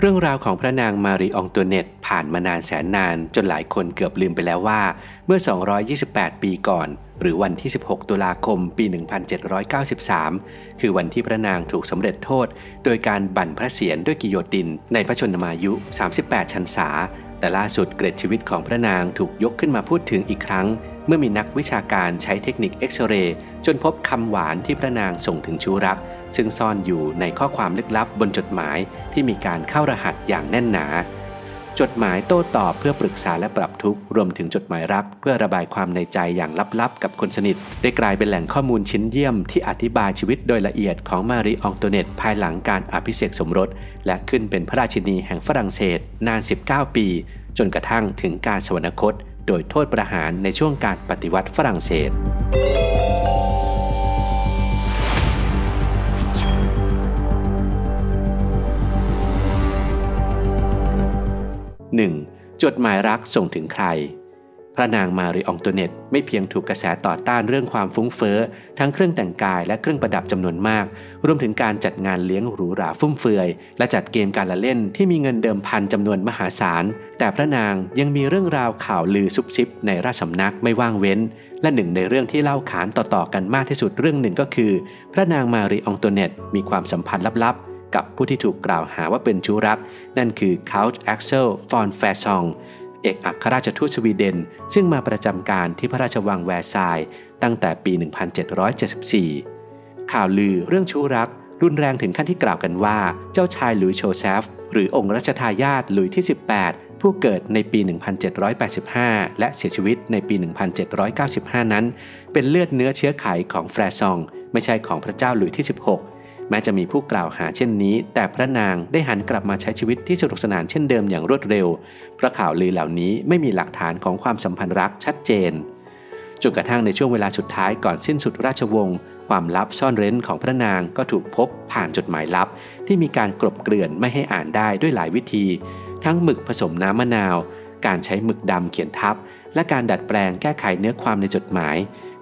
[0.00, 4.80] เรื่องราวของพระนางมารีองตัวเนตผ่านมานานแสนนาน จนหลายคนเกือบลืมไปแล้วว่า
[5.26, 5.40] เมื่อ
[5.90, 6.88] 228 ปีก่อน
[7.20, 8.84] หรือวันที่ 16 ตุลาคมปี
[9.62, 12.46] 1793 คือวันที่พระนางถูกสำเร็จโทษ
[12.84, 15.72] โดยการบั่นพระเศียรด้วยกิโยติน ในพระชนมายุ
[16.12, 16.88] 38 ชันษา
[17.38, 20.66] แต่ล่าสุดเกร็ดชีวิตของพระนางถูกยกขึ้นมาพูดถึงอีกครั้ง
[21.06, 23.36] เมื่อมีนักวิชาการใช้เทคนิคเอ็กซเรย์
[23.66, 25.98] จนพบคำหวานที่พระนางส่งถึงชูรัก
[26.36, 28.78] ซึ่งซ่อนอยู่ในข้อความลึกลับบนจดหมาย
[29.12, 30.86] ที่มีการเข้ารหัสอย่างแน่นหนา
[31.80, 36.50] จดหมายโต้ตอบเพื่อปรึกษาและปรับทุกข์รวมถึงจดหมายรัก เพื่อระบายความในใจอย่าง
[36.80, 43.68] ลับๆ กับคนสนิท ได้กลายเป็นแหล่งข้อมูลชิ้นเยี่ยมที่อธิบายชีวิตโดยละเอียดของมารีองโตเนตภายหลังการอภิเษกสมรส
[44.06, 47.06] และขึ้นเป็นพระราชินีแห่งฝรั่งเศส นาน 19 ปี
[47.58, 49.14] จนกระทั่งถึงการสวรรคต
[49.46, 52.10] โดยโทษประหารในช่วงการปฏิวัติฝรั่งเศส
[61.96, 62.62] 1.
[62.62, 63.86] จดหมายรักส่งถึงใคร
[64.76, 68.38] พระนางมารีองตัวเนตไม่เพียงถูกกระแสต่อต้านเรื่องความฟุ้งเฟ้อ
[68.78, 70.86] ทั้งเครื่องแต่งกายและเครื่องประดับจำนวนมาก
[71.26, 73.48] รวมถึงการจัดงานเลี้ยงหรูหราฟุ่มเฟือย
[73.78, 76.84] และจัดเกมการละเล่นที่มีเงินเดิมพันจำนวนมหาศาล
[77.18, 81.18] แต่พระนางยังมีเรื่องราวข่าวลือซุบซิบในราชสำนักไม่ว่างเว้น
[81.62, 84.72] และหนึ่งในเรื่องที่เล่าขานต่อๆกันมากที่สุดเรื่องหนึ่งก็คือ
[85.12, 87.56] พระนางมารีองตัวเนตมีความสัมพันธ์ลับ
[87.94, 89.78] กับผู้ที่ถูกกล่าวหาว่าเป็นชู้รัก
[90.18, 92.44] นั่นคือเคานต์แอ็กเซลฟอนแฟร์ซอง
[93.02, 94.36] เอกอัครราชทูตสวีเดน
[94.74, 97.00] ซึ่งมาประจำการที่พระราชวังแวร์ซาย
[97.42, 97.92] ตั้งแต่ปี
[99.16, 101.28] 1774 ข่าวลือเรื่องชู้รัก
[101.62, 102.98] รุนแรงถึงขั้นที่กล่าวกันว่า
[103.32, 104.42] เจ้าชายหลุยส์โฌเซฟ
[104.72, 106.24] หรือองค์รัชทายาทหลุยส์ที่
[106.62, 107.80] 18 ผู้เกิดในปี
[108.60, 110.34] 1785 และเสียชีวิตในปี
[111.04, 111.84] 1795 นั้น
[112.32, 114.18] เป็นเลือดเนื้อเชื้อไขของแฟรซอง
[114.52, 116.15] ไม่ใช่ของพระเจ้าหลุยที่ 16
[116.50, 121.66] แม้จะมีผู้กล่าวหาเช่นนี้ แต่พระนางได้หันกลับมาใช้ชีวิตที่สนุกสนานเช่นเดิมอย่างรวดเร็ว
[122.16, 125.52] เพราะข่าวลือเหล่านี้ไม่มีหลักฐานของความสัมพันธ์รักชัดเจน
[126.42, 128.98] จนกระทั่งในช่วงเวลาสุดท้ายก่อนสิ้นสุดราชวงศ์
[129.28, 132.48] ความลับซ่อนเร้นของพระนางก็ถูกพบผ่านจดหมายลับ
[132.86, 135.46] ที่มีการกลบเกลื่อนไม่ให้อ่านได้ด้วยหลายวิธี
[136.04, 137.36] ทั้งหมึกผสมน้ำมะนาว
[137.86, 139.16] การใช้หมึกดำเขียนทับ
[139.54, 141.76] และการดัดแปลงแก้ไขเนื้อความในจดหมาย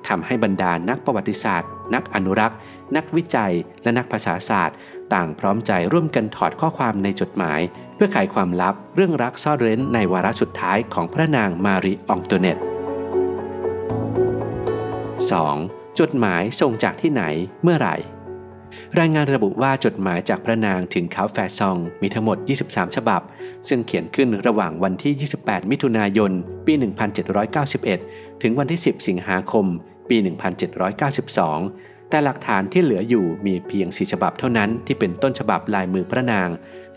[0.08, 2.58] ทำให้บรรดานักประวัติศาสตร์ นักอนุรักษ์
[2.96, 4.76] นักวิจัย และนักภาษาศาสตร์
[5.14, 7.60] ต่างพร้อมใจร่วมกันถอดข้อความในจดหมาย
[7.94, 12.58] เพื่อไขความลับเรื่องรักซ่อนเร้นในวาระสุดท้ายของพระนางมารีองโตเนต
[15.28, 16.00] 2.
[16.00, 17.22] จดหมายส่งจากที่ไหน
[17.62, 17.96] เมื่อไหร่
[18.98, 22.36] รายงานระบุว่าจดหมายจากพระนางถึงเขาแฟซองมีทั้งหมด
[22.68, 23.22] 23 ฉบับ
[23.68, 26.30] ซึ่งเขียนขึ้นระหว่างวันที่ 28 มิถุนายน
[26.66, 26.72] ปี
[27.58, 29.66] 1791 ถึงวันที่ 10 สิงหาคม
[30.08, 30.16] ปี
[31.34, 36.48] 1792 แต่หลักฐานที่เหลืออยู่มีเพียงสี่ฉบับเท่านั้นที่เป็นต้นฉบับลายมือพระนาง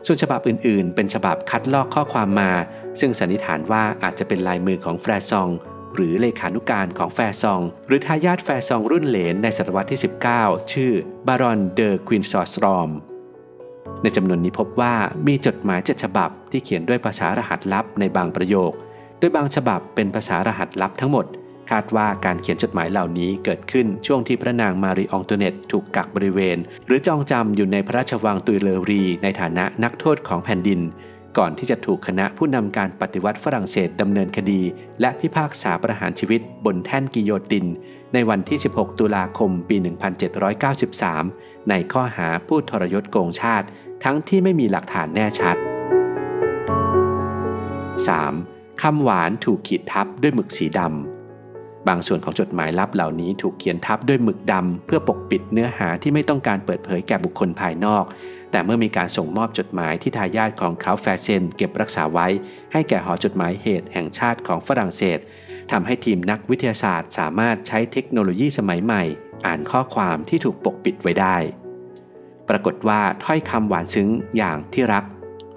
[0.05, 2.51] ส่วนฉบับอื่นๆ เป็นฉบับคัดลอกข้อความมา
[2.99, 5.49] ซึ่งสันนิษฐานว่าอาจจะเป็นลายมือของแฟร์ซอง
[5.95, 9.99] หรือเลขานุการของแฟร์ซอง หรือทายาทแฟร์ซองรุ่นเหลนในศตวรรษที่
[10.35, 10.91] 19 ชื่อ
[11.27, 12.89] บารอนเดอร์ควินซอสรอม
[14.03, 14.93] ในจำนวนนี้พบว่า
[15.27, 18.71] มีจดหมายเจ็ดฉบับที่เขียนด้วยภาษารหัสลับในบางประโยค
[19.19, 21.25] โดยบางฉบับเป็นภาษารหัสลับทั้งหมด
[21.71, 30.81] คาดว่าการเขียนจดหมายเหล่านี้เกิดขึ้นช่วงที่พระนางมารีอองตัวเนตถูกกักบริเวณ หรือจองจำอยู่ในพระราชวังตุยเลอรี ในฐานะนักโทษของแผ่นดิน
[31.37, 34.61] ก่อนที่จะถูกคณะผู้นำการปฏิวัติฝรั่งเศสดำเนินคดี
[35.01, 37.65] และพิพากษาประหารชีวิตบนแท่นกิโยติน
[38.13, 39.75] ในวันที่ 16 ตุลาคมปี
[40.73, 43.67] 1793 ในข้อหาผู้ทรยศโกงชาติ
[44.03, 45.57] ทั้งที่ไม่มีหลักฐานแน่ชัด
[47.99, 48.81] 3.
[48.81, 51.06] คำหวานถูกขีดทับด้วยหมึกสีดำ
[51.87, 58.03] บางส่วนของจดหมายลับเหล่านี้ถูกเขียนทับด้วยหมึกดำเพื่อปกปิดเนื้อหาที่ไม่ต้องการเปิดเผยแก่บุคคลภายนอก
[58.51, 62.27] แต่เมื่อมีการส่งมอบจดหมายที่ทายาทของเขาแฟเซนเก็บรักษาไว้
[62.71, 65.19] ให้แก่หอจดหมายเหตุแห่งชาติของฝรั่งเศส
[65.71, 69.03] ทำให้ทีมนักวิทยาศาสตร์ สามารถใช้เทคโนโลยีสมัยใหม่
[69.45, 71.37] อ่านข้อความที่ถูกปกปิดไว้ได้
[72.49, 75.03] ปรากฏว่าถ้อยคำหวานซึ้งอย่างที่รัก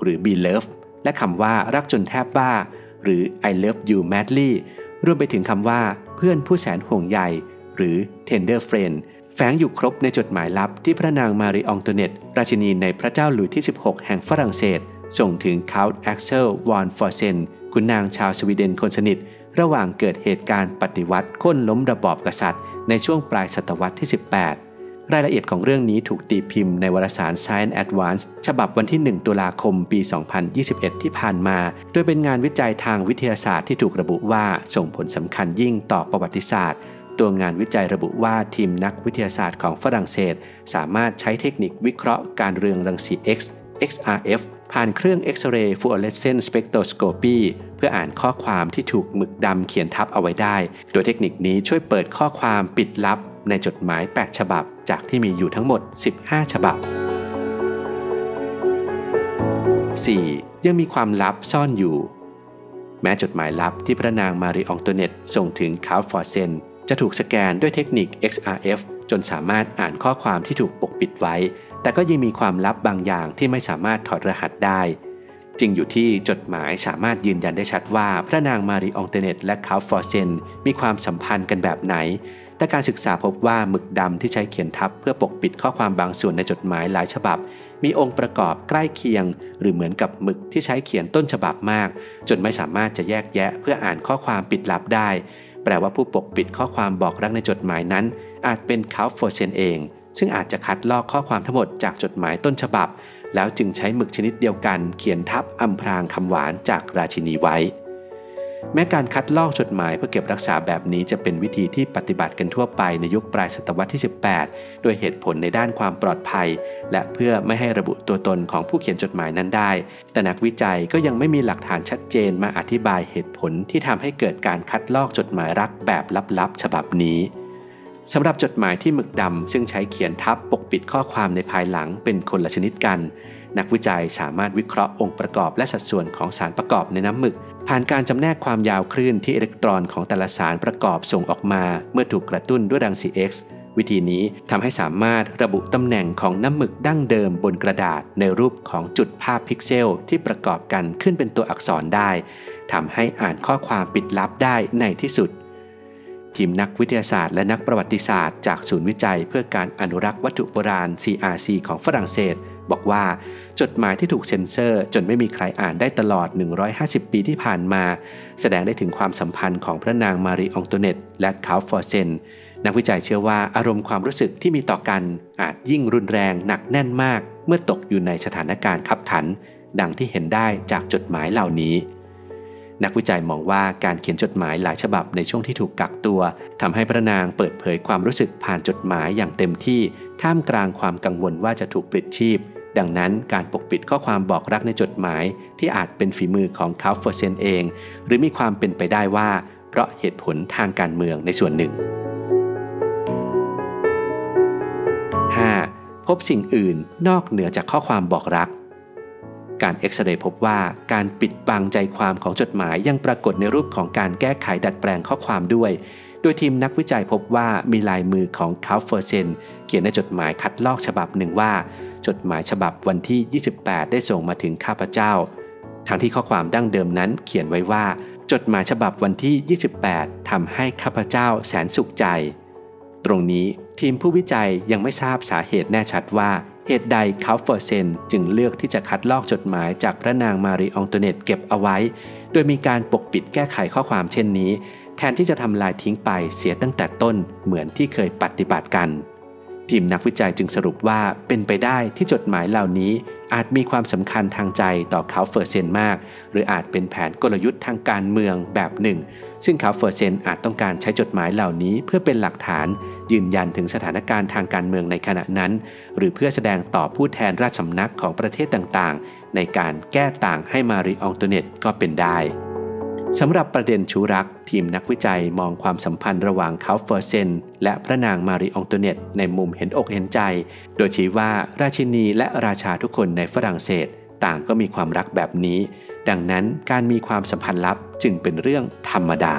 [0.02, 0.68] หรือ be love
[1.04, 2.52] และคำว่ารักจนแทบบ้า
[3.04, 4.50] หรือ I love you madly
[5.06, 5.80] รวมไปถึงคำว่า
[6.22, 7.18] เพื่อนผู้แสนห่วงใย
[7.76, 7.96] หรือ
[8.28, 8.96] tender friend
[9.34, 14.80] แฝงอยู่ครบในจดหมายลับที่พระนางมารีองโตเนตราชินีในพระเจ้าหลุยที่ 16 แห่งฝรั่งเศส
[15.18, 17.36] ส่งถึงเคานต์แอ็กเซลวอนเฟอร์เซน
[17.72, 19.18] ขุนนางชาวสวีเดนคนสนิท
[19.60, 24.08] ระหว่างเกิดเหตุการณ์ปฏิวัติโค่นล้มระบอบกษัตริย์ ในช่วงปลายศตวรรษที่
[24.44, 24.69] 18
[25.12, 30.00] รายละเอียดของเรื่องนี้ถูกตีพิมพ์ในวารสาร Science Advance ฉบับวันที่ 1 ตุลาคมปี
[30.50, 31.58] 2021 ที่ผ่านมา
[31.92, 36.80] โดยเป็นงานวิจัยทางวิทยาศาสตร์ที่ถูกระบุว่าส่งผลสำคัญยิ่งต่อประวัติศาสตร์
[37.18, 40.34] ตัวงานวิจัยระบุว่าทีมนักวิทยาศาสตร์ของฝรั่งเศส
[40.74, 43.38] สามารถใช้เทคนิควิเคราะห์การเรืองรังสี X
[43.90, 44.40] XRF
[44.72, 47.36] ผ่านเครื่อง X-ray fluorescence spectroscopy
[47.76, 50.56] เพื่ออ่านข้อความที่ถูกหมึกดำเขียนทับเอาไว้ได้
[50.92, 53.18] โดยเทคนิคนี้ช่วยเปิดข้อความปิดลับ
[53.48, 55.80] ในจดหมาย 8 ฉบับ จากที่มีอยู่ทั้งหมด
[56.16, 56.76] 15 ฉบับ
[60.10, 60.66] 4.
[60.66, 61.96] ยังมีความลับซ่อนอยู่
[63.02, 66.50] แม้จดหมายลับที่พระนางมารีอองตัวเนตส่งถึงเคานต์เฟอร์เซน
[66.88, 71.36] จะถูกสแกนด้วยเทคนิค XRF จนสามารถอ่านข้อความที่ถูกปกปิดไว้
[71.82, 74.80] แต่ก็ยังมีความลับบางอย่างที่ไม่สามารถถอดรหัสได้
[75.58, 80.30] จริงอยู่ที่จดหมายสามารถยืนยันได้ชัดว่า พระนางมารีอองตัวเนตและเคานต์เฟอร์เซน
[80.66, 81.96] มีความสัมพันธ์กันแบบไหน
[82.60, 87.38] แต่การศึกษาพบว่าหมึกดำที่ใช้เขียนทับเพื่อปกปิดข้อความบางส่วนในจดหมายหลายฉบับ
[87.84, 89.24] มีองค์ประกอบใกล้เคียง
[89.60, 91.88] หรือเหมือนกับหมึกที่ใช้เขียนต้นฉบับมาก
[92.28, 95.08] จนไม่สามารถจะแยกแยะเพื่ออ่านข้อความปิดลับได้
[95.64, 98.04] แปลว่าผู้ปกปิดข้อความบอกรักในจดหมายนั้น
[98.46, 99.78] อาจเป็นคาฟโฟเซนเอง
[100.18, 102.88] ซึ่งอาจจะคัดลอกข้อความทั้งหมดจากจดหมายต้นฉบับ
[103.34, 107.56] แล้วจึงใช้หมึกชนิดเดียวกัน เขียนทับอำพรางคำหวานจากราชินีไว้
[108.74, 114.02] แม้การคัดลอกจดหมายเพื่อเก็บรักษาแบบนี้จะเป็นวิธีที่ปฏิบัติกันทั่วไปในยุคปลายศตวรรษที่
[114.42, 116.48] 18โดยเหตุผลในด้านความปลอดภัย
[116.92, 119.70] และเพื่อไม่ให้ระบุตัวตนของผู้เขียนจดหมายนั้นได้
[120.12, 126.04] แต่นักวิจัยก็ยังไม่มีหลักฐานชัดเจนมาอธิบายเหตุผลที่ทำให้เกิดการคัดลอกจดหมายรักแบบ
[126.38, 127.18] ลับๆ ฉบับนี้
[128.12, 132.98] สำหรับจดหมายที่หมึกดำซึ่งใช้เขียนทับปกปิดข้อความในภายหลังเป็นคนละชนิดกัน
[133.58, 137.34] นักวิจัยสามารถวิเคราะห์องค์ประกอบและสัดส่วนของสารประกอบในน้ำหมึก
[137.68, 143.32] ผ่านการจำแนกความยาวคลื่นที่อิเล็กตรอนของแต่ละสารประกอบส่งออกมา เมื่อถูกกระตุ้นด้วยรังสี X
[143.78, 152.10] วิธีนี้ทำให้สามารถระบุตำแหน่งของน้ำหมึกดั้งเดิมบนกระดาษในรูปของจุดภาพพิกเซลที่ประกอบกันขึ้นเป็นตัวอักษรได้
[152.72, 155.30] ทำให้อ่านข้อความปิดลับได้ในที่สุด
[156.36, 162.34] ทีมนักวิทยาศาสตร์และนักประวัติศาสตร์จากศูนย์วิจัยเพื่อการอนุรักษ์วัตถุโบราณ CRC ของฝรั่งเศส
[162.72, 163.04] บอกว่า
[163.60, 166.28] จดหมายที่ถูกเซ็นเซอร์ จนไม่มีใครอ่านได้ตลอด
[166.70, 167.84] 150 ปีที่ผ่านมา
[168.40, 172.08] แสดงได้ถึงความสัมพันธ์ของพระนางมารีอองตัวเนตและเคานต์เฟอร์เซน
[172.64, 175.02] นักวิจัยเชื่อว่าอารมณ์ความรู้สึกที่มีต่อกัน
[175.40, 179.24] อาจยิ่งรุนแรงหนักแน่นมาก เมื่อตกอยู่ในสถานการณ์คับขัน
[179.80, 181.74] ดังที่เห็นได้จากจดหมายเหล่านี้
[182.84, 186.20] นักวิจัยมองว่าการเขียนจดหมายหลายฉบับในช่วงที่ถูกกักตัว
[186.60, 189.80] ทำให้พระนางเปิดเผยความรู้สึกผ่านจดหมายอย่างเต็มที่
[190.22, 192.38] ท่ามกลางความกังวลว่าจะถูกปลิดชีพ
[192.78, 195.22] ดังนั้นการปกปิดข้อความบอกรักในจดหมาย
[195.58, 197.62] ที่อาจเป็นฝีมือของคาร์ฟเซนเอง
[198.06, 199.28] หรือมีความเป็นไปได้ว่า
[199.70, 201.72] เพราะเหตุผลทางการเมืองในส่วนหนึ่ง
[205.48, 206.06] 5.
[206.06, 206.76] พบสิ่งอื่น
[207.08, 208.48] นอกเหนือจากข้อความบอกรัก
[209.62, 210.58] การเอ็กซเรย์พบว่า
[210.92, 215.70] การปิดบังใจความของจดหมายยังปรากฏในรูปของการแก้ไขดัดแปลงข้อความด้วย
[216.22, 219.26] โดยทีมนักวิจัยพบว่ามีลายมือของคาร์เฟอร์เซน
[219.66, 221.52] เขียนในจดหมายคัดลอกฉบับหนึ่งว่า
[222.06, 225.12] จดหมายฉบับวันที่ 28 ได้ส่งมาถึงข้าพเจ้า
[225.88, 227.84] ทั้งที่ข้อความดั้งเดิมนั้นเขียนไว้ว่า
[228.32, 232.06] จดหมายฉบับวันที่ 28ทำให้ข้าพเจ้าแสนสุขใจ
[233.04, 233.46] ตรงนี้
[233.80, 236.30] ทีมผู้วิจัยยังไม่ทราบสาเหตุแน่ชัดว่า
[236.66, 241.76] เหตุใดเคานต์เฟอร์เซนจึงเลือกที่จะคัดลอกจดหมายจากพระนางมารีอองตัวเนตเก็บเอาไว้
[242.32, 244.52] โดยมีการปกปิดแก้ไขข้อความเช่นนี้
[244.96, 248.88] แทนที่จะทำลายทิ้งไปเสียตั้งแต่ต้นเหมือนที่เคยปฏิบัติกัน
[249.70, 252.92] ทีมนักวิจัยจึงสรุปว่าเป็นไปได้ที่จดหมายเหล่านี้
[253.34, 254.62] อาจมีความสำคัญทางใจ
[254.92, 255.96] ต่อเคานต์เฟอร์เซนมาก
[256.32, 258.98] หรืออาจเป็นแผนกลยุทธ์ทางการเมืองแบบหนึ่ง
[259.44, 262.66] ซึ่งเคานต์เฟอร์เซนอาจต้องการใช้จดหมายเหล่านี้เพื่อเป็นหลักฐาน
[263.12, 265.52] ยืนยันถึงสถานการณ์ทางการเมืองในขณะนั้น
[265.96, 272.18] หรือเพื่อแสดงต่อผู้แทนราชสำนักของประเทศต่างๆ ในการแก้ต่างให้มารีอองตัวเนตก็เป็นได้
[273.18, 277.28] สำหรับประเด็นชู้รัก ทีมนักวิจัยมองความสัมพันธ์ระหว่างเคานต์เฟอร์เซน
[277.62, 280.20] และพระนางมารีอองตัวเนตในมุมเห็นอกเห็นใจ
[280.76, 283.86] โดยชี้ว่าราชินีและราชาทุกคนในฝรั่งเศส
[284.24, 285.58] ต่างก็มีความรักแบบนี้
[286.08, 289.36] ดังนั้นการมีความสัมพันธ์ลับจึงเป็นเรื่องธรรมดา